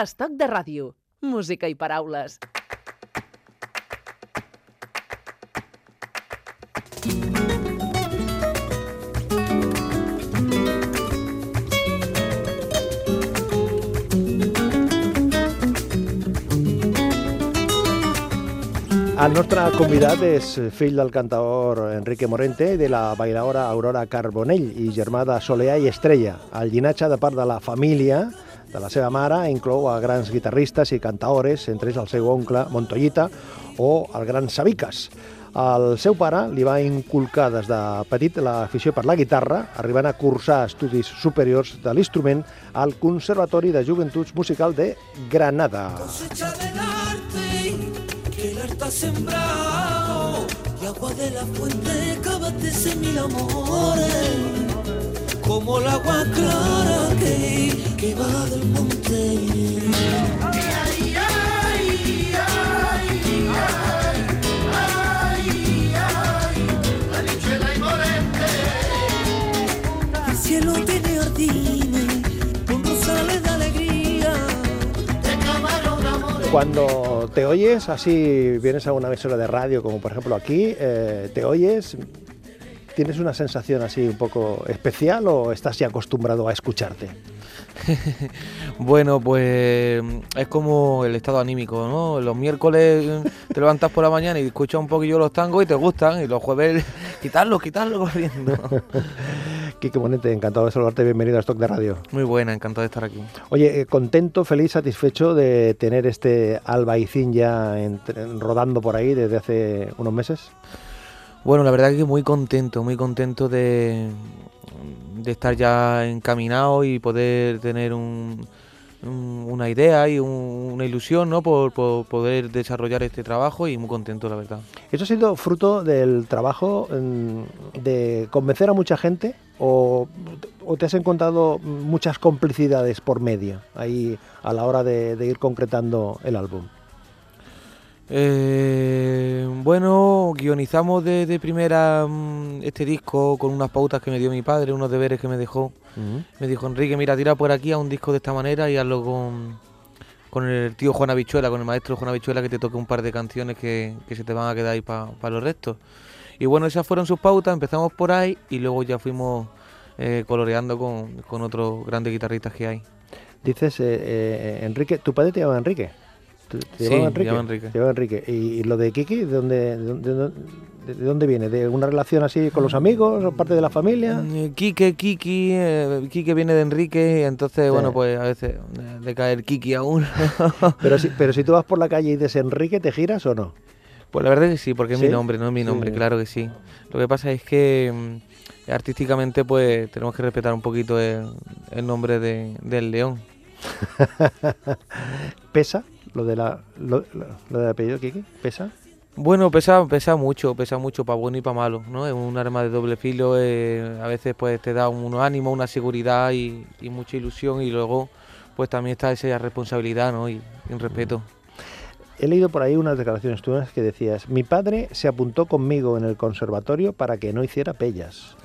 [0.00, 0.88] Estoc de ràdio.
[1.22, 2.32] Música i paraules.
[19.14, 24.72] El nostre convidat és fill del cantaor Enrique Morente i de la bailaora Aurora Carbonell
[24.74, 26.34] i germà de Soleà i Estrella.
[26.58, 28.24] El llinatge de part de la família
[28.74, 32.66] de la seva mare inclou a grans guitarristes i cantaores, entre ells el seu oncle
[32.74, 33.28] Montoyita
[33.78, 35.06] o el gran Sabicas.
[35.54, 37.78] El seu pare li va inculcar des de
[38.10, 42.42] petit l'afició per la guitarra, arribant a cursar estudis superiors de l'instrument
[42.74, 44.96] al Conservatori de Joventuts Musical de
[45.30, 45.92] Granada.
[46.00, 47.74] cosecha del arte
[48.34, 50.46] que el arte ha sembrado
[50.82, 54.63] y agua de la fuente cábate mil amores
[55.46, 59.38] como el agua clara que, va del monte.
[70.28, 72.22] El cielo tiene jardines
[72.66, 74.32] con rosales de alegría.
[76.50, 81.30] Cuando te oyes, así vienes a una emisora de radio, como por ejemplo aquí, eh,
[81.34, 81.96] te oyes,
[82.94, 87.08] ¿tienes una sensación así un poco especial o estás ya acostumbrado a escucharte?
[88.78, 90.02] Bueno, pues
[90.36, 92.20] es como el estado anímico, ¿no?
[92.20, 93.22] Los miércoles
[93.52, 96.26] te levantas por la mañana y escuchas un poquillo los tangos y te gustan, y
[96.26, 96.84] los jueves
[97.22, 98.56] quitarlos, quitarlos corriendo.
[99.80, 101.98] Quique Bonete, encantado de saludarte, bienvenido a Stock de Radio.
[102.10, 103.22] Muy buena, encantado de estar aquí.
[103.50, 109.36] Oye, eh, contento, feliz, satisfecho de tener este albaicín ya entre- rodando por ahí desde
[109.36, 110.50] hace unos meses.
[111.44, 114.08] Bueno, la verdad que muy contento, muy contento de,
[115.16, 118.46] de estar ya encaminado y poder tener un-
[119.02, 121.42] un- una idea y un- una ilusión, ¿no?
[121.42, 124.60] Por, poder desarrollar este trabajo y muy contento, la verdad.
[124.90, 130.08] ¿Eso ha sido fruto del trabajo mm, de convencer a mucha gente o,
[130.78, 136.36] te has encontrado muchas complicidades por medio ahí a la hora de ir concretando el
[136.36, 136.62] álbum?
[138.10, 144.30] Eh, bueno, guionizamos de, de primera mm, este disco con unas pautas que me dio
[144.30, 145.72] mi padre, unos deberes que me dejó.
[146.40, 149.04] Me dijo, Enrique, mira, tira por aquí a un disco de esta manera y hazlo
[149.04, 149.58] con,
[150.28, 153.00] con el tío Juan Habichuela, con el maestro Juan Habichuela, que te toque un par
[153.00, 155.76] de canciones que, que se te van a quedar ahí para los restos.
[156.38, 159.46] Y bueno, esas fueron sus pautas, empezamos por ahí y luego ya fuimos
[159.98, 162.82] eh, coloreando con, con otros grandes guitarristas que hay.
[163.44, 165.90] Dices, eh, eh, Enrique, ¿tu padre te llama Enrique?
[166.58, 167.24] ¿Te, te Sí, llamaba Enrique?
[167.30, 167.68] llama Enrique.
[167.68, 168.24] Te Enrique.
[168.26, 170.40] ¿Y, y lo de Kiki, de dónde, de, dónde- de dónde-
[170.86, 171.48] de dónde viene?
[171.48, 174.22] ¿De una relación así con los amigos o parte de la familia?
[174.34, 177.70] Eh, Quique, Kiki, eh, Quique viene de Enrique, y entonces, Sí.
[177.70, 180.04] bueno, pues a veces eh, de caer Kiki aún.
[180.82, 183.34] Pero si, pero si tú vas por la calle y dices Enrique, ¿te giras o
[183.34, 183.54] no?
[184.10, 186.26] Pues la verdad que sí, porque es mi nombre, no es mi nombre, claro que
[186.26, 186.50] sí.
[186.92, 191.30] Lo que pasa es que mm, artísticamente pues tenemos que respetar un poquito el,
[191.72, 193.20] el nombre de- del león.
[195.52, 195.82] ¿Pesa
[196.14, 198.24] lo, de la, lo, lo- del apellido Kiki?
[198.42, 198.70] ¿Pesa?
[199.16, 202.04] Bueno, pesa, pesa mucho, pesa mucho para bueno y para malo, ¿no?
[202.06, 205.68] Es un arma de doble filo, eh, a veces pues te da un ánimo, una
[205.68, 208.08] seguridad y, y mucha ilusión y luego
[208.56, 210.28] pues también está esa responsabilidad, ¿no?
[210.28, 211.22] Y, y un respeto.
[212.18, 216.04] He leído por ahí unas declaraciones tuyas que decías, mi padre se apuntó conmigo en
[216.04, 218.36] el conservatorio para que no hiciera pellas.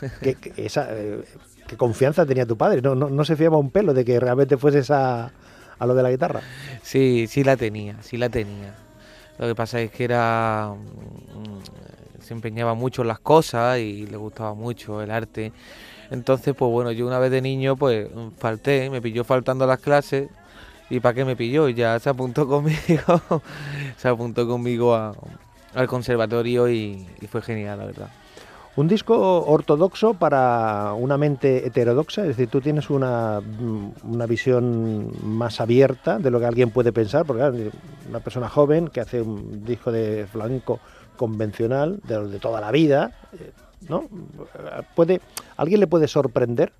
[0.22, 1.22] ¿Qué, qué- esa, eh,
[1.68, 2.82] qué confianza tenía tu padre?
[2.82, 5.30] No, no, no se fiaba un pelo de que realmente fueses a,
[5.78, 6.40] a lo de la guitarra.
[6.82, 8.74] Sí, sí la tenía, sí la tenía.
[9.38, 10.72] Lo que pasa es que era.
[10.74, 15.52] mm, se empeñaba mucho en las cosas y le gustaba mucho el arte.
[16.10, 19.80] Entonces, pues bueno, yo una vez de niño, pues falté, me pilló faltando a las
[19.80, 20.28] clases.
[20.88, 21.68] ¿Y para qué me pilló?
[21.68, 23.20] Ya se apuntó conmigo,
[23.96, 25.14] se apuntó conmigo a-
[25.74, 28.08] al conservatorio y, y fue genial, la verdad.
[28.76, 35.12] Un disco ortodoxo para una mente heterodoxa, es decir, tú tienes una, mm, una visión
[35.22, 37.70] más abierta de lo que alguien puede pensar, porque
[38.06, 40.78] una persona joven que hace un disco de flamenco
[41.16, 43.52] convencional, de de toda la vida, eh,
[43.88, 44.04] ¿no?
[44.94, 45.22] Puede,
[45.56, 46.70] ¿Alguien le puede sorprender?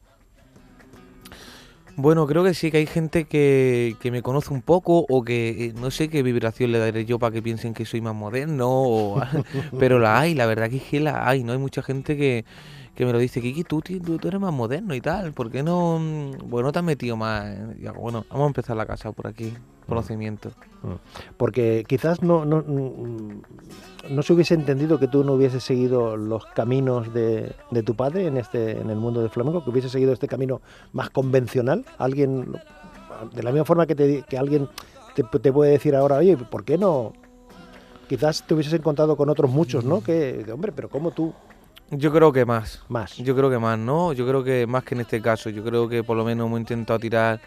[1.98, 5.66] Bueno, creo que sí, que hay gente que, que me conoce un poco o que
[5.68, 8.66] eh, no sé qué vibración le daré yo para que piensen que soy más moderno,
[8.70, 9.20] o-
[9.78, 11.52] pero la hay, la verdad que es que la hay, ¿no?
[11.52, 12.44] Hay mucha gente que,
[12.94, 15.62] que me lo dice, Kiki, tú, tú, tú eres más moderno y tal, ¿por qué
[15.62, 17.46] no, mm, bueno, te has metido más?
[17.46, 19.54] en-?" Y hago, bueno, vamos a empezar la casa por aquí,
[19.86, 20.50] conocimiento.
[21.36, 23.42] Porque quizás no, no, mm,
[24.10, 28.26] no se hubiese entendido que tú no hubieses seguido los caminos de, de tu padre
[28.26, 30.60] en este en el mundo del flamenco, que hubiese seguido este camino
[30.92, 31.84] más convencional.
[31.98, 32.52] ¿Alguien,
[33.32, 34.68] de la misma forma que, te, que alguien
[35.14, 37.12] te, te puede decir ahora, oye, ¿por qué no?
[38.08, 40.02] Quizás te hubieses encontrado con otros muchos, ¿no?
[40.02, 41.34] Que, de, hombre, pero ¿cómo tú?
[41.90, 42.82] Yo creo que más.
[42.88, 43.16] Más.
[43.16, 44.12] Yo creo que más, ¿no?
[44.12, 45.50] Yo creo que más que en este caso.
[45.50, 47.40] Yo creo que por lo menos hemos intentado tirar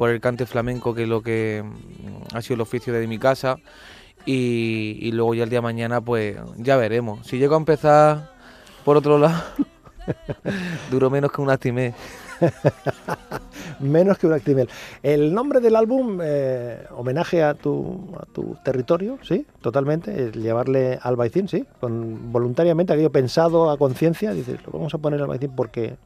[0.00, 3.18] por el cante flamenco, que es lo que mm, ha sido el oficio de mi
[3.18, 3.58] casa.
[4.24, 7.26] Y, luego ya el día de mañana, pues ya veremos.
[7.26, 8.30] Si llego a empezar
[8.82, 9.42] por otro lado,
[10.90, 11.92] duro menos que un actimé.
[13.80, 14.68] Menos que un Actimel.
[15.02, 19.46] El nombre del álbum, eh, homenaje a tu, a tu territorio, ¿sí?
[19.60, 20.14] Totalmente.
[20.14, 21.66] El llevarle Albaicín, ¿sí?
[21.80, 24.32] Con, voluntariamente, aquello pensado a conciencia.
[24.32, 25.96] Dices, lo vamos a poner Albaicín porque...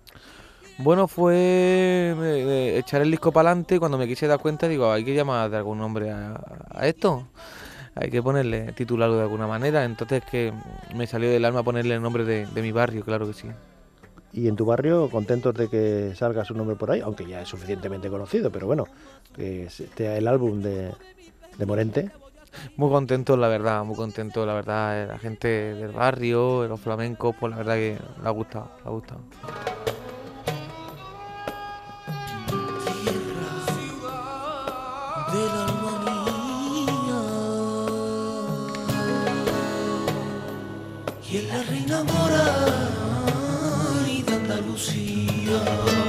[0.78, 3.78] Bueno, fue eh, eh, echar el disco para adelante.
[3.78, 6.40] Cuando me quise dar cuenta, digo, hay que llamar de algún nombre a,
[6.70, 7.28] a esto.
[7.94, 9.84] Hay que ponerle, titularlo de alguna manera.
[9.84, 10.52] Entonces que
[10.94, 13.48] me salió del alma ponerle el nombre de, de mi barrio, claro que sí.
[14.32, 17.48] Y en tu barrio, contentos de que salga su nombre por ahí, aunque ya es
[17.48, 18.88] suficientemente conocido, pero bueno,
[19.32, 20.92] que esté el álbum de,
[21.56, 22.10] de Morente.
[22.76, 25.06] Muy contento, la verdad, muy contento, la verdad.
[25.06, 28.92] La gente del barrio, los flamencos, pues la verdad que le ha gustado, le ha
[28.92, 29.20] gustado.
[42.04, 42.46] Mora
[44.06, 46.03] y de Andalucía.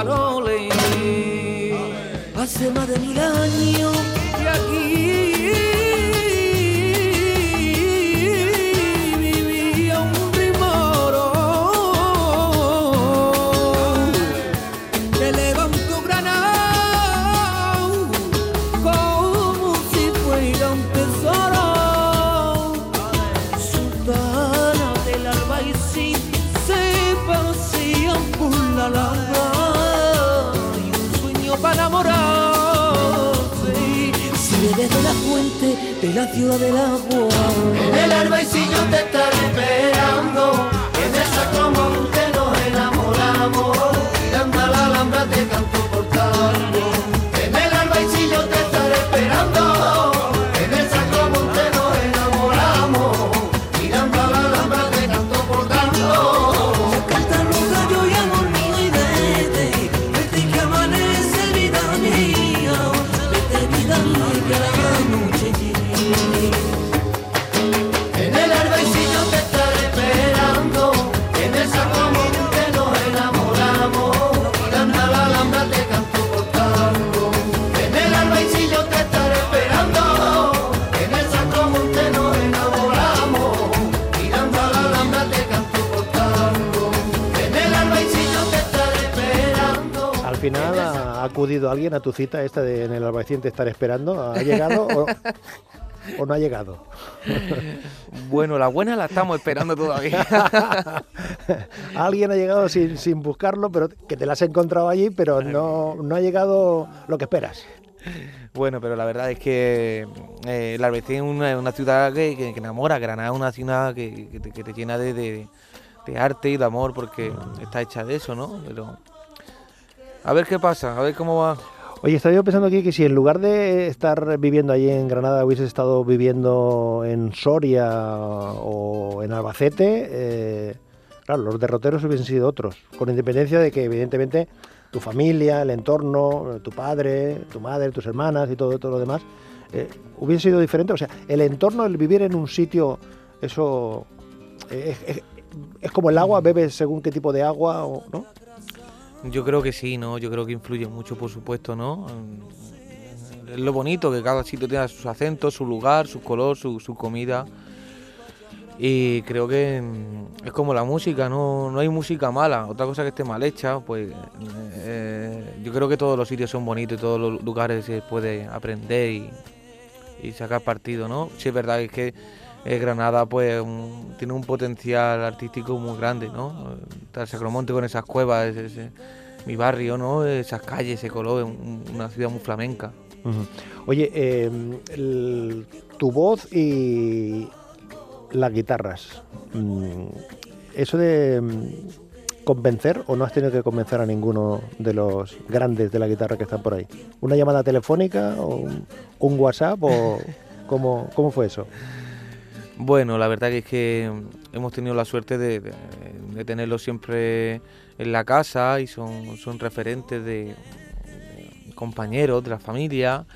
[0.00, 0.72] 25 faroles.
[2.36, 4.09] Hace más de mil años
[36.12, 37.28] la ciudad del agua.
[38.04, 39.29] El Albaicillo te estaré
[92.00, 94.32] tu cita esta de en el Albaicín te estar esperando.
[94.32, 95.06] ¿Ha llegado o,
[96.18, 96.78] o no ha llegado?
[98.28, 100.26] Bueno, la buena la estamos esperando todavía.
[101.94, 105.96] alguien ha llegado sin, sin buscarlo, pero que te la has encontrado allí, pero no,
[106.02, 107.64] no ha llegado lo que esperas.
[108.54, 110.06] Bueno, pero la verdad es que
[110.46, 112.98] eh, el Albacete es una, una ciudad que, que- que enamora.
[112.98, 115.48] Granada es una ciudad que, que te, llena de, de-
[116.06, 118.60] de arte y de amor porque está hecha de eso, ¿no?
[118.66, 118.96] Pero
[120.24, 121.56] a ver qué pasa, a ver cómo va.
[122.02, 125.44] Oye, estaba yo pensando aquí que si en lugar de estar viviendo allí en Granada
[125.44, 130.74] hubieses estado viviendo en Soria o en Albacete, eh,
[131.26, 134.48] claro, los derroteros hubiesen sido otros, con independencia de que evidentemente
[134.90, 139.20] tu familia, el entorno, tu padre, tu madre, tus hermanas y todo, todo lo demás,
[139.74, 139.86] eh,
[140.18, 140.94] hubiese sido diferente.
[140.94, 142.98] O sea, el entorno, el vivir en un sitio,
[143.42, 144.06] eso
[144.70, 145.22] eh, es,
[145.82, 148.24] es- como el agua, bebes según qué tipo de agua, ¿no?
[149.24, 150.18] Yo creo que sí, ¿no?
[150.18, 152.06] Yo creo que influye mucho, por supuesto, ¿no?
[153.52, 156.94] Es lo bonito, que cada sitio tenga sus acentos, su lugar, su color, su, su
[156.94, 157.44] comida.
[158.82, 162.66] Y creo que mm, es como la música, no, no hay música mala.
[162.66, 164.10] Otra cosa que esté mal hecha, pues
[164.76, 168.46] eh, yo creo que todos los sitios son bonitos y todos los lugares se puede
[168.46, 169.30] aprender y,
[170.32, 171.28] sacar partido, ¿no?
[171.36, 172.14] Sí es verdad que
[172.64, 176.76] eh, Granada pues un- tiene un potencial artístico muy grande, ¿no?
[177.14, 178.90] El Sacromonte con esas cuevas, ese- ese-
[179.46, 180.24] mi barrio, ¿no?
[180.26, 182.92] Esas calles, ese color, un- una ciudad muy flamenca.
[183.86, 184.50] Oye, eh,
[184.94, 185.66] el-
[185.98, 187.48] tu voz y
[188.32, 189.22] las guitarras,
[189.54, 190.06] mm,
[190.74, 195.90] ¿eso de mm, convencer o no has tenido que convencer a ninguno de los grandes
[195.92, 196.86] de la guitarra que están por ahí?
[197.20, 198.86] ¿Una llamada telefónica o un,
[199.18, 200.18] un WhatsApp o
[200.66, 201.66] cómo, cómo fue eso?
[202.82, 204.10] Bueno, la verdad que es que
[204.52, 205.72] hemos tenido la suerte de, de,
[206.34, 207.60] de tenerlos siempre
[207.98, 213.26] en la casa y son, son referentes de, de compañeros, de la familia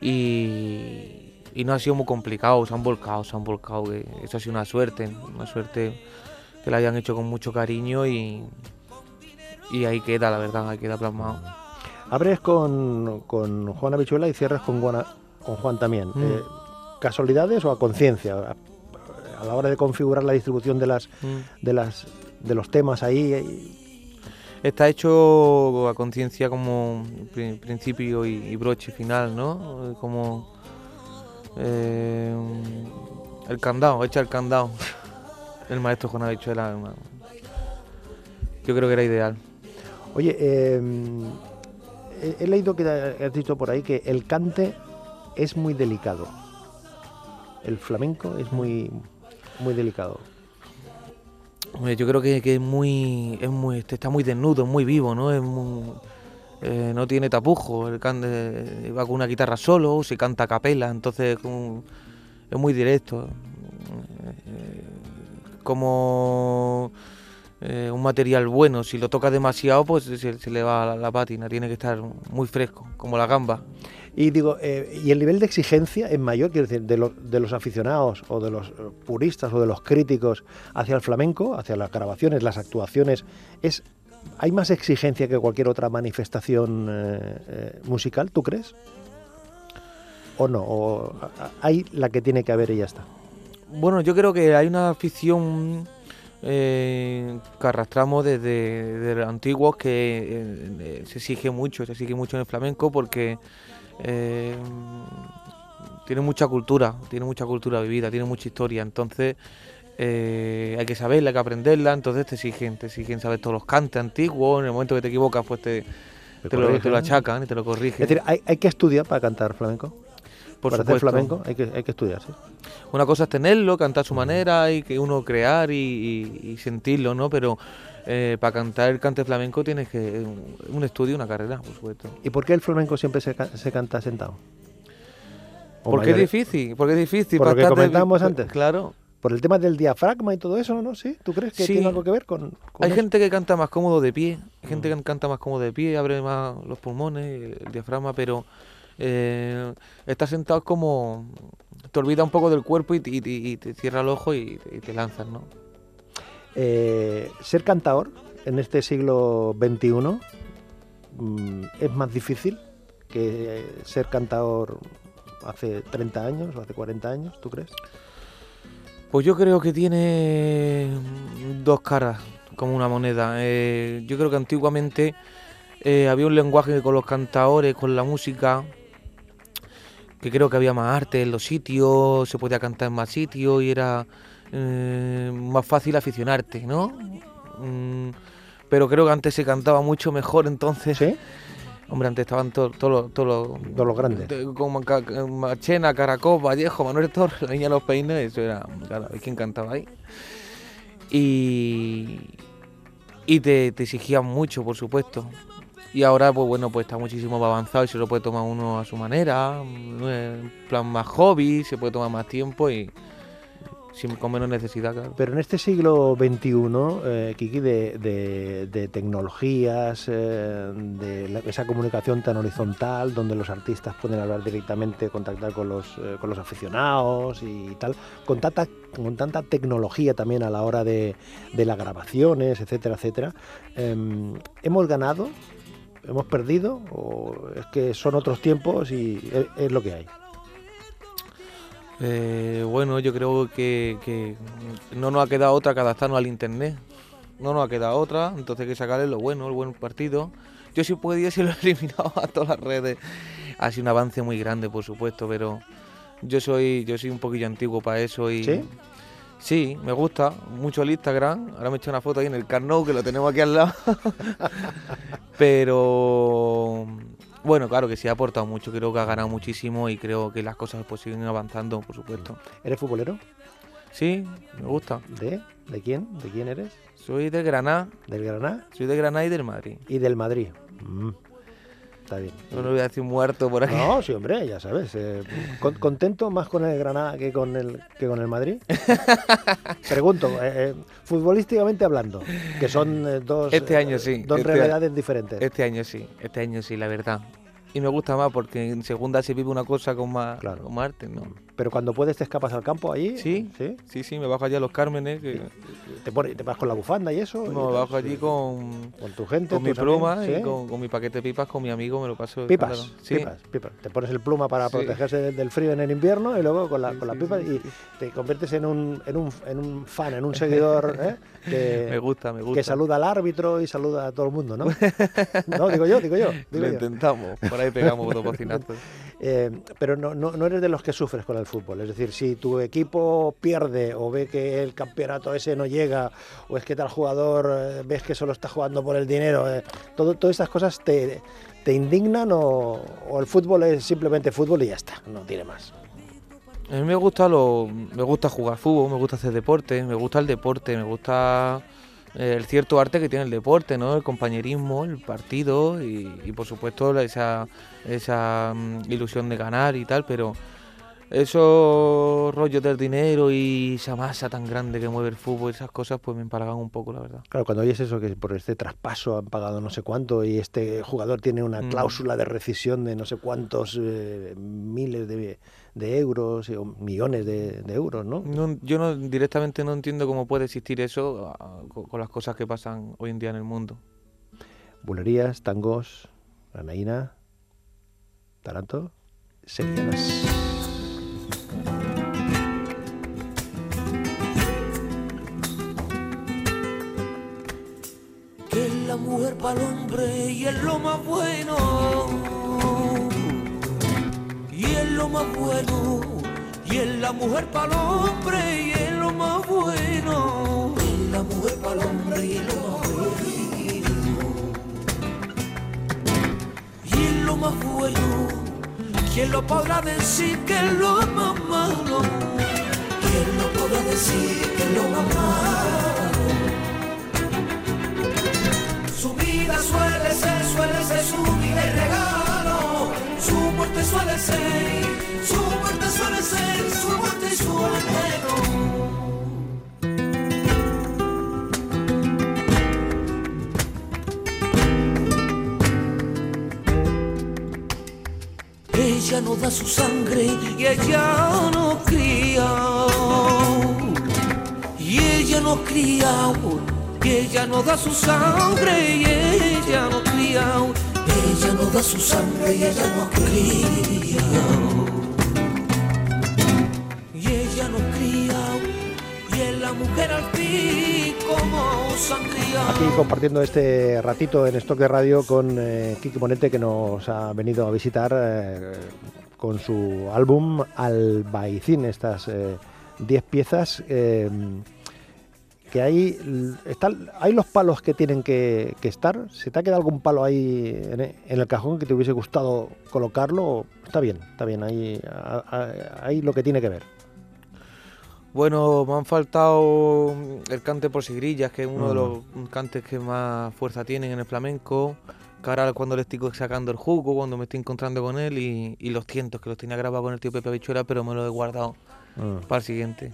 [0.00, 4.38] y, y no ha sido muy complicado, se han volcado, se han volcado, que eso
[4.38, 6.02] ha sido una suerte, una suerte
[6.64, 8.42] que la hayan hecho con mucho cariño y,
[9.70, 11.40] y ahí queda, la verdad, ahí queda plasmado.
[12.10, 15.06] Abres con, con Juan Habichuela y cierras con, Juana-
[15.44, 16.08] con Juan también.
[16.08, 16.22] Mm.
[16.22, 16.40] Eh,
[17.08, 18.32] ¿Casualidades o a conciencia?
[18.34, 18.56] A,
[19.42, 21.40] a la hora de configurar la distribución de las Mm.
[21.66, 22.06] de las
[22.40, 23.34] de los temas ahí.
[23.34, 23.44] eh,
[24.62, 29.94] Está hecho a conciencia como pri- principio y, y broche final, ¿no?
[30.00, 30.50] Como
[31.58, 32.34] eh,
[33.50, 34.70] el candado, echa el candado.
[35.68, 36.74] El maestro Juan Habichuela.
[38.66, 39.36] Yo creo que era ideal.
[40.14, 40.80] Oye, eh,
[42.22, 44.74] he, he leído que has dicho por ahí que el cante
[45.36, 46.26] es muy delicado.
[47.64, 48.90] El flamenco es muy
[49.60, 50.20] muy delicado.
[51.96, 55.32] Yo creo que, es muy, es muy, este, está muy desnudo, muy vivo, ¿no?
[55.32, 55.92] Es muy-
[56.62, 57.98] eh, no tiene tapujo, el
[58.96, 61.82] va con una guitarra solo, se canta a capela, entonces como-
[62.50, 63.28] es muy directo.
[64.46, 64.82] Eh,
[65.62, 66.92] como
[67.60, 71.10] eh, un material bueno, si lo toca demasiado, pues se, se le va la, la
[71.10, 71.98] pátina, tiene que estar
[72.30, 73.62] muy fresco, como la gamba.
[74.16, 77.40] Y digo, eh, ¿y el nivel de exigencia es mayor, quiero decir, de, lo- de
[77.40, 78.72] los aficionados o de los eh,
[79.04, 83.24] puristas o de los críticos hacia el flamenco, hacia las grabaciones, las actuaciones?
[83.62, 83.82] es
[84.38, 88.74] ¿Hay más exigencia que cualquier otra manifestación eh, musical, tú crees?
[90.38, 90.62] ¿O no?
[90.62, 91.14] ¿O
[91.60, 93.02] hay la que tiene que haber y ya está?
[93.68, 95.86] Bueno, yo creo que hay una afición
[96.40, 102.90] que arrastramos desde, desde antiguos que se exige mucho, se exige mucho en el flamenco
[102.92, 103.38] porque
[104.02, 104.56] eh,
[106.06, 109.36] tiene mucha cultura, tiene mucha cultura vivida, tiene mucha historia, entonces
[109.98, 113.64] eh, hay que saberla, hay que aprenderla, entonces te exigen, te exigen saber todos los
[113.64, 115.84] cantes antiguos, en el momento que te equivocas pues te,
[116.42, 116.94] Te te lo, te lo corrigen.
[116.96, 118.00] achacan y te lo Es corrigen.
[118.00, 119.92] decir, ¿hay, hay que estudiar para cantar flamenco?
[120.60, 122.32] Por para hacer flamenco hay que, hay que estudiar, sí.
[122.92, 125.74] Una cosa es tenerlo, cantar a su manera y que uno crear y,
[126.42, 127.28] y- y sentirlo, ¿no?
[127.28, 127.58] Pero
[128.06, 132.08] eh, para cantar el cante flamenco tienes que un, un estudio, una carrera, por supuesto.
[132.22, 134.36] ¿Y por qué el flamenco siempre se, ca- se canta sentado?
[135.82, 137.38] O Porque es difícil, porque es difícil.
[137.38, 138.46] Por lo que estar de- comentábamos antes.
[138.50, 138.94] Claro.
[139.20, 140.94] Por el tema del diafragma y todo eso, ¿no?
[140.94, 141.16] ¿Sí?
[141.22, 141.72] ¿Tú crees que Sí.
[141.74, 142.96] tiene algo que ver con, con Hay eso?
[142.96, 144.98] gente que canta más cómodo de pie, hay gente Mm.
[144.98, 148.44] que canta más cómodo de pie, abre más los pulmones, el diafragma, pero
[148.98, 149.72] eh,
[150.06, 151.26] estar sentado es como
[151.90, 154.34] te olvida un poco del cuerpo y, te- y te- y te cierra el ojo
[154.34, 155.42] y, y te lanzas, ¿no?
[156.56, 158.10] Eh, ser cantador
[158.44, 159.90] en este siglo XXI
[161.16, 162.58] mm, es más difícil
[163.08, 164.78] que ser cantador
[165.44, 167.70] hace 30 años o hace 40 años, ¿tú crees?
[169.10, 170.90] Pues yo creo que tiene
[171.62, 172.20] dos caras,
[172.56, 173.36] como una moneda.
[173.38, 175.14] Eh, yo creo que antiguamente
[175.80, 178.64] eh, había un lenguaje con los cantadores, con la música,
[180.20, 183.62] que creo que había más arte en los sitios, se podía cantar en más sitios
[183.62, 184.06] y era
[184.52, 186.88] eh, más fácil aficionarte, ¿no?
[187.58, 188.10] Mm,
[188.68, 190.98] pero creo que antes se cantaba mucho mejor, entonces...
[190.98, 191.16] ¿Sí?
[191.90, 193.12] Hombre, antes estaban todos los...
[193.12, 194.26] Todos los Todos los grandes.
[194.28, 194.80] de- Como
[195.38, 199.36] Machena, Caracol, Vallejo, Manuel Torres, la niña de los peines, eso era, claro, hay quien
[199.36, 199.86] cantaba ahí.
[201.10, 202.20] Y,
[203.26, 205.26] y te, te exigían mucho, por supuesto.
[205.92, 208.80] Y ahora, pues bueno, pues está muchísimo más avanzado y se lo puede tomar uno
[208.80, 212.90] a su manera, mm, en plan más hobby, se puede tomar más tiempo y
[213.94, 214.94] sin, con menos necesidad.
[215.16, 216.52] Pero en este siglo XXI,
[217.04, 217.98] eh, Kiki, de,
[218.70, 225.52] de- tecnologías, eh, de esa comunicación tan horizontal, donde los artistas pueden hablar directamente, contactar
[225.52, 227.94] con los, eh, con los aficionados y tal,
[228.26, 231.14] con tanta, con tanta tecnología también a la hora de,
[231.52, 233.34] de las grabaciones, etcétera, etcétera,
[233.76, 235.28] em, ¿hemos ganado?
[236.06, 236.82] ¿Hemos perdido?
[236.90, 240.06] ¿O es que son otros tiempos y es lo que hay?
[242.06, 244.36] Eh, bueno, yo creo que, que
[244.94, 246.76] no nos ha quedado otra que adaptarnos al internet.
[247.38, 250.30] No nos ha quedado otra, entonces hay que sacarle lo bueno, el buen partido.
[250.74, 252.98] Yo si podía si lo he eliminado a todas las redes.
[253.58, 255.60] Ha sido un avance muy grande, por supuesto, pero
[256.22, 258.62] yo soy yo soy un poquillo antiguo para eso y ¿Sí?
[259.38, 261.50] Sí, me gusta mucho el Instagram.
[261.56, 263.54] Ahora me he hecho una foto ahí en el Carnot, que lo tenemos aquí al
[263.54, 263.74] lado.
[265.38, 266.86] Pero
[267.44, 270.42] bueno, claro que sí ha aportado mucho, creo que ha ganado muchísimo y creo que
[270.42, 272.36] las cosas pues siguen avanzando, por supuesto.
[272.64, 273.18] ¿Eres futbolero?
[273.92, 274.26] Sí,
[274.60, 275.00] me gusta.
[275.20, 275.40] ¿De?
[275.68, 276.18] ¿De quién?
[276.18, 276.72] ¿De quién eres?
[276.96, 278.66] Soy de Granada, ¿Del Granada?
[278.72, 279.76] soy de Granada y del Madrid.
[279.88, 280.48] Y del Madrid.
[280.82, 281.10] Mm,
[282.04, 282.34] Está bien.
[282.52, 283.74] No lo voy a decir muerto por aquí.
[283.74, 284.94] No, sí, hombre, ya sabes.
[284.94, 285.22] eh,
[285.58, 288.56] con- ¿Contento más con el Granada que con el, que con el Madrid?
[289.88, 292.22] Pregunto, eh, eh, futbolísticamente hablando,
[292.60, 295.40] que son eh, dos, Este año sí, dos este realidades diferentes.
[295.40, 297.20] Este año sí, este año sí, la verdad.
[297.72, 300.62] Y me gusta más porque en segunda se vive una cosa con más, Claro.
[300.64, 301.22] con más arte, ¿no?
[301.56, 303.16] Pero cuando puedes te escapas al campo allí.
[303.16, 303.48] Sí.
[303.56, 303.76] ¿Sí?
[303.86, 305.40] Sí, sí, me bajo allá a los Cármenes, que
[306.04, 307.44] ¿Te, pones- te vas con la bufanda y eso?
[307.46, 308.16] y me bajo allí Sí.
[308.16, 309.54] con, Con tu gente.
[309.54, 310.42] con mi amigos, pluma y ¿sí?
[310.42, 312.46] con, con mi paquete de pipas, con mi amigo, me lo paso.
[312.48, 313.72] Pipas, pipas, pipas.
[313.80, 316.94] Te pones el pluma para protegerse del- frío en el invierno y luego con la,
[316.94, 320.14] con la sí, pipa sí, y te conviertes en un, en un, en un fan,
[320.14, 321.16] en un seguidor ¿eh?
[321.48, 322.58] que, Me gusta, me gusta.
[322.58, 324.64] que saluda al árbitro y saluda a todo el mundo, ¿no?
[325.46, 326.32] no, digo yo, digo yo.
[326.32, 326.72] digo Lo yo.
[326.72, 328.76] intentamos, por ahí pegamos dos bocinazos.
[329.26, 331.80] Eh, pero no, no, no eres de los que sufres con el fútbol.
[331.80, 336.12] Es decir, si tu equipo pierde o ve que el campeonato ese no llega
[336.50, 339.64] o es que tal jugador eh, ves que solo está jugando por el dinero, eh,
[339.96, 341.22] todas estas cosas te,
[341.64, 345.72] te indignan o, o el fútbol es simplemente fútbol y ya está, no tiene más.
[346.68, 350.18] A mí me gusta lo, me gusta jugar fútbol, me gusta hacer deporte, me gusta
[350.18, 351.62] el deporte, me gusta
[352.14, 353.96] el cierto arte que tiene el deporte, ¿no?
[353.96, 357.48] El compañerismo, el partido y, por supuesto esa,
[357.84, 360.34] esa mm, ilusión de ganar y tal, pero
[361.14, 366.00] esos rollos del dinero y esa masa tan grande que mueve el fútbol, esas cosas
[366.00, 367.22] pues me empalagan un poco, la verdad.
[367.28, 370.82] Claro, cuando oyes eso, que por este traspaso han pagado no sé cuánto y este
[370.82, 371.68] jugador tiene una Mm.
[371.70, 375.38] cláusula de rescisión de no sé cuántos eh, miles de,
[375.74, 378.20] de euros o millones de, de euros, ¿no?
[378.26, 382.34] No, yo no, directamente no entiendo cómo puede existir eso ah, con, con las cosas
[382.36, 383.78] que pasan hoy en día en el mundo.
[384.82, 386.08] Bulerías, tangos,
[386.52, 387.14] granaína,
[388.42, 388.90] taranto,
[389.46, 390.43] sevillanas.
[399.52, 401.56] El hombre y es lo más bueno.
[404.50, 406.00] Y es lo más bueno.
[406.64, 410.74] Y es la mujer para el hombre y es lo más bueno.
[410.78, 413.14] Es la mujer para el hombre y es lo más bueno.
[416.84, 418.28] Y es lo más bueno.
[419.12, 422.00] ¿Quién lo podrá decir que es lo más malo?
[423.02, 425.54] ¿Quién lo podrá decir que es lo más malo?
[429.44, 432.92] Vida suele ser, suele ser su vida y regalo.
[433.20, 434.84] Su muerte suele ser,
[435.30, 438.36] su muerte suele ser, su muerte y su anhelo.
[448.72, 450.24] Ella no da su sangre
[450.56, 452.50] y ella no cría.
[454.78, 456.32] Y ella no cría,
[457.04, 460.56] y ella no da su sangre, y ella no cría,
[461.28, 464.22] ella no da su sangre, y ella no cría.
[467.12, 472.70] Y ella no cría, y es la mujer al fin como sangría.
[472.70, 477.34] Aquí compartiendo este ratito en Stock de Radio con eh, Kiki Monete que nos ha
[477.34, 478.72] venido a visitar eh,
[479.36, 482.30] con su álbum Albaicín, estas
[482.98, 484.30] 10 piezas eh,
[485.74, 489.26] que hay, l- están, hay los palos que tienen que, que estar.
[489.32, 492.68] ¿Se te ha quedado algún palo ahí en, en el cajón que te hubiese gustado
[492.90, 493.66] colocarlo?
[493.84, 495.00] Está bien, está bien, ahí,
[496.00, 496.84] ahí lo que tiene que ver.
[498.32, 500.14] Bueno, me han faltado
[500.48, 501.96] el cante por sigrillas, que es uno de Mm.
[502.40, 504.96] los cantes que más fuerza tienen en el flamenco.
[505.42, 508.76] Que ahora cuando le estoy sacando el jugo, cuando me estoy encontrando con él, y,
[508.78, 511.26] y los tientos, que los tenía grabados con el tío Pepe Bichuela, pero me los
[511.26, 511.74] he guardado
[512.48, 513.12] para el siguiente.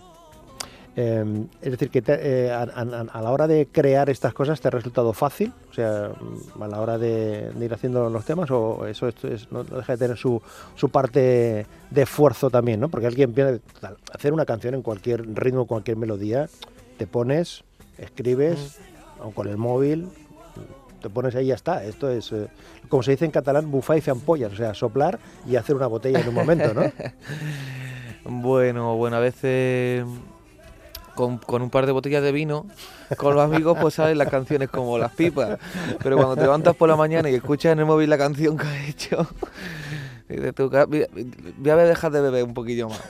[0.97, 1.25] Eh,
[1.63, 4.69] es decir, que te- eh, a, a- a la hora de crear estas cosas te
[4.69, 6.11] ha resultado fácil, o sea,
[6.57, 9.63] mm, a la hora de, de ir haciendo los temas, o eso esto es- no,
[9.63, 10.43] deja de tener su,
[10.75, 12.89] su parte de esfuerzo también, ¿no?
[12.89, 16.49] Porque alguien piensa, total, hacer una canción en cualquier ritmo, cualquier melodía,
[16.99, 17.63] te pones,
[17.97, 18.79] escribes,
[19.23, 20.09] o con el móvil,
[21.01, 21.85] te pones ahí y ya está.
[21.85, 22.49] Esto es, eh,
[22.89, 25.87] como se dice en catalán, bufar y fer ampollas, o sea, soplar y hacer una
[25.87, 26.83] botella en un momento, ¿no?
[28.25, 30.05] Bueno, bueno, a veces
[31.47, 32.67] con, un par de botellas de vino,
[33.17, 35.59] con los amigos, pues sabes las canciones como las pipas.
[36.03, 38.67] Pero cuando te levantas por la mañana y escuchas en el móvil la canción que
[38.67, 39.27] has hecho,
[40.29, 43.03] dices tú, voy a dejar de beber un poquillo más.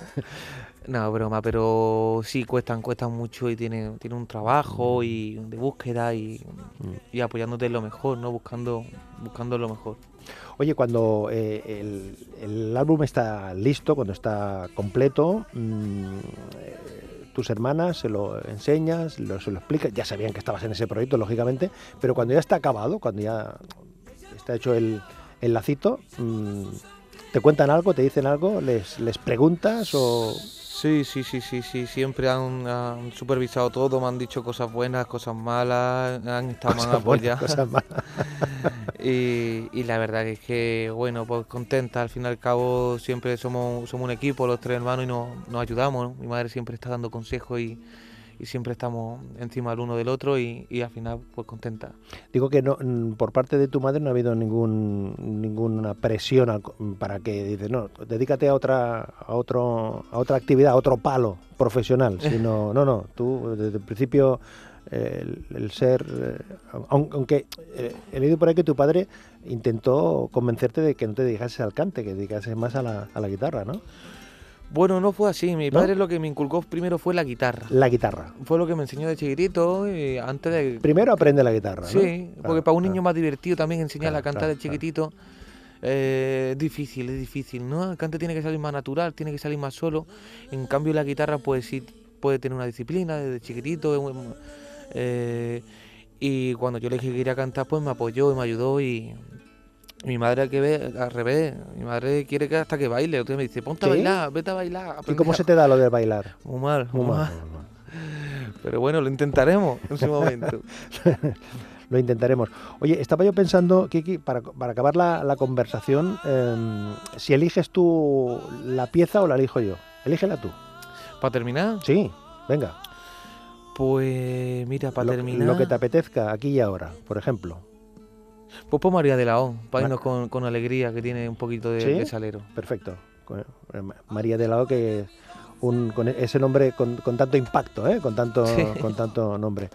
[0.87, 6.15] No, broma, pero sí cuestan, cuestan mucho y tienen, tiene un trabajo y de búsqueda
[6.15, 6.45] y,
[7.13, 8.33] y apoyándote en lo mejor, ¿no?
[8.33, 8.85] Buscando,
[9.23, 9.97] buscando lo mejor.
[10.61, 16.19] Oye, cuando eh, el, álbum está listo, cuando está completo, mmm,
[17.33, 20.87] tus hermanas se lo enseñas, lo, se lo explicas, ya sabían que estabas en ese
[20.87, 23.57] proyecto, lógicamente, pero cuando ya está acabado, cuando ya
[24.37, 25.01] está hecho el,
[25.41, 26.65] el lacito, mmm,
[27.33, 30.35] ¿te cuentan algo, te dicen algo, les, les preguntas o...?
[30.81, 35.05] Sí, sí, sí, sí, sí, siempre han, han, supervisado todo, me han dicho cosas buenas,
[35.05, 37.41] cosas malas, han estado más apoyados.
[37.41, 38.03] Cosas malas.
[38.99, 42.99] y, y, la verdad que es que, bueno, pues contenta, al fin y al cabo
[42.99, 46.15] siempre somos, somos un equipo, los tres hermanos, y nos, nos ayudamos, ¿no?
[46.15, 47.79] Mi madre siempre está dando consejos y,
[48.41, 51.93] y siempre estamos encima del uno del otro y, y, al final pues contenta.
[52.33, 52.79] Digo que no,
[53.17, 56.63] por parte de tu madre no ha habido ningún ninguna presión al,
[56.99, 61.37] para que dices no dedícate a otra a otro a otra actividad a otro palo
[61.59, 64.41] profesional sino no no tú desde el principio
[64.91, 66.39] el, el, ser eh,
[66.89, 69.07] aunque eh, he leído por ahí que tu padre
[69.45, 73.21] intentó convencerte de que no te dedicases al cante que dedicases más a la, a
[73.21, 73.83] la guitarra no
[74.73, 75.57] bueno, no fue así.
[75.57, 77.67] Mi padre lo que me inculcó primero fue la guitarra.
[77.71, 78.33] La guitarra.
[78.45, 80.79] Fue lo que me enseñó de chiquitito y antes de...
[80.81, 82.43] Primero aprende la guitarra, Sí, ¿no?
[82.43, 85.13] porque para un niño más divertido también enseñar claro, a cantar de chiquitito
[85.83, 87.91] eh, es difícil, es difícil, ¿no?
[87.93, 90.07] El cante tiene que salir más natural, tiene que salir más solo.
[90.51, 91.83] En cambio la guitarra pues sí
[92.21, 94.13] puede tener una disciplina desde chiquitito.
[94.93, 95.63] Eh,
[96.19, 99.15] y cuando yo le dije que quería cantar pues me apoyó y me ayudó y
[100.05, 103.43] mi madre que ve al revés, mi madre quiere que hasta que baile, usted me
[103.43, 103.91] dice, ponte ¿Sí?
[103.91, 104.97] a bailar, vete a bailar.
[105.07, 106.37] ¿Y cómo se te da lo de bailar?
[106.45, 107.31] Muy mal, muy, muy mal.
[107.53, 107.67] mal.
[108.63, 110.61] Pero bueno, lo intentaremos en su momento.
[111.91, 112.49] lo intentaremos.
[112.81, 118.41] Oye, estaba yo pensando, Kiki, para, para acabar la, la conversación, eh, si eliges tú
[118.65, 119.77] la pieza o la elijo yo.
[120.05, 120.49] Elígela tú.
[121.21, 121.79] ¿Para terminar?
[121.85, 122.11] Sí,
[122.49, 122.75] venga.
[123.77, 125.47] Pues mira, para terminar...
[125.47, 127.70] Lo que te apetezca, aquí y ahora, por ejemplo.
[128.69, 131.71] Pues por María de la O, para irnos con, con, alegría, que tiene un poquito
[131.71, 131.93] de, ¿Sí?
[131.93, 132.41] de salero.
[132.55, 132.97] Perfecto.
[134.09, 135.07] María de la O, que
[135.61, 138.01] un, con ese nombre con, con tanto impacto, ¿eh?
[138.01, 138.65] con, tanto, sí.
[138.81, 139.71] con tanto nombre.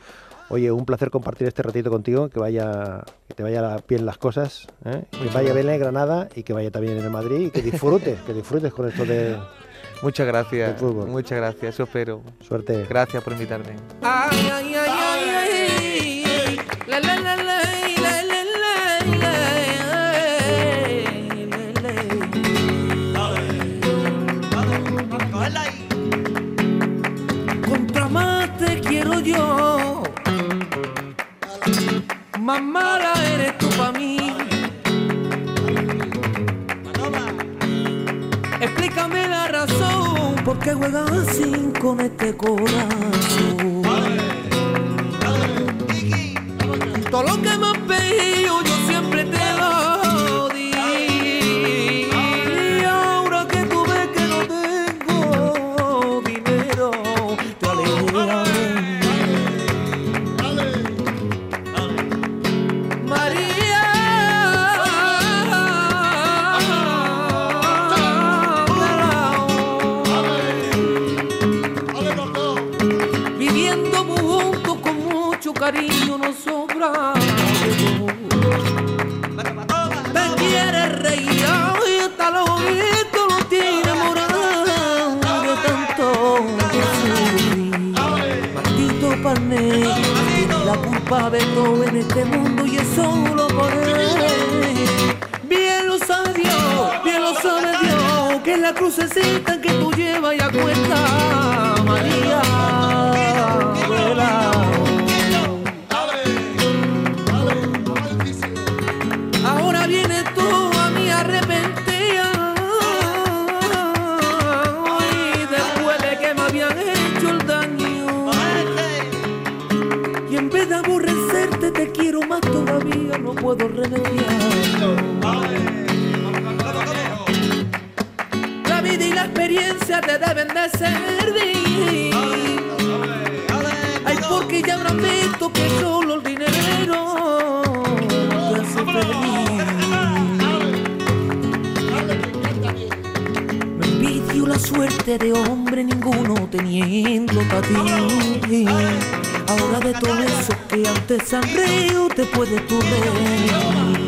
[0.50, 4.68] Oye, un placer compartir este ratito contigo, que vaya, que te vaya bien las cosas,
[4.86, 5.06] ¿eh?
[5.12, 8.20] que vaya bien en Granada y que vaya también en el Madrid y que disfrutes,
[8.22, 9.38] que disfrutes con esto de,
[10.02, 10.82] Muchas gracias.
[10.82, 12.22] Muchas gracias, eso espero.
[12.42, 12.86] Suerte.
[12.88, 13.76] Gracias por invitarme.
[14.02, 14.76] Ay, ay,
[16.92, 17.85] ay,
[32.45, 34.17] Más mala eres tú para mí.
[38.62, 43.81] Explícame la razón por qué juegas así con este corazón.
[47.10, 48.85] Todo lo que me has pedido yo
[75.65, 77.13] cariño no sobra.
[80.13, 81.45] Te quiere reír
[81.89, 86.06] y hasta los ojitos lo tiene morado de tanto
[87.01, 87.95] sufrir.
[88.54, 89.88] Maldito tiene
[90.69, 95.17] la culpa de todo en este mundo y es solo por él.
[95.49, 100.51] Bien lo sabe Dios, bien lo sabe Dios, que la crucecita que tú llevas ya
[123.58, 124.06] puedo remediar.
[128.68, 132.13] La vida y la experiencia te deben de servir.
[134.06, 137.62] Ay, porque ya habrán visto que solo el dinero
[138.50, 139.63] te hace feliz.
[143.78, 148.65] Me envidio la suerte de hombre ninguno teniendo para ti.
[149.47, 154.05] Ahora de todo eso que antes sonrío te puede tu ver.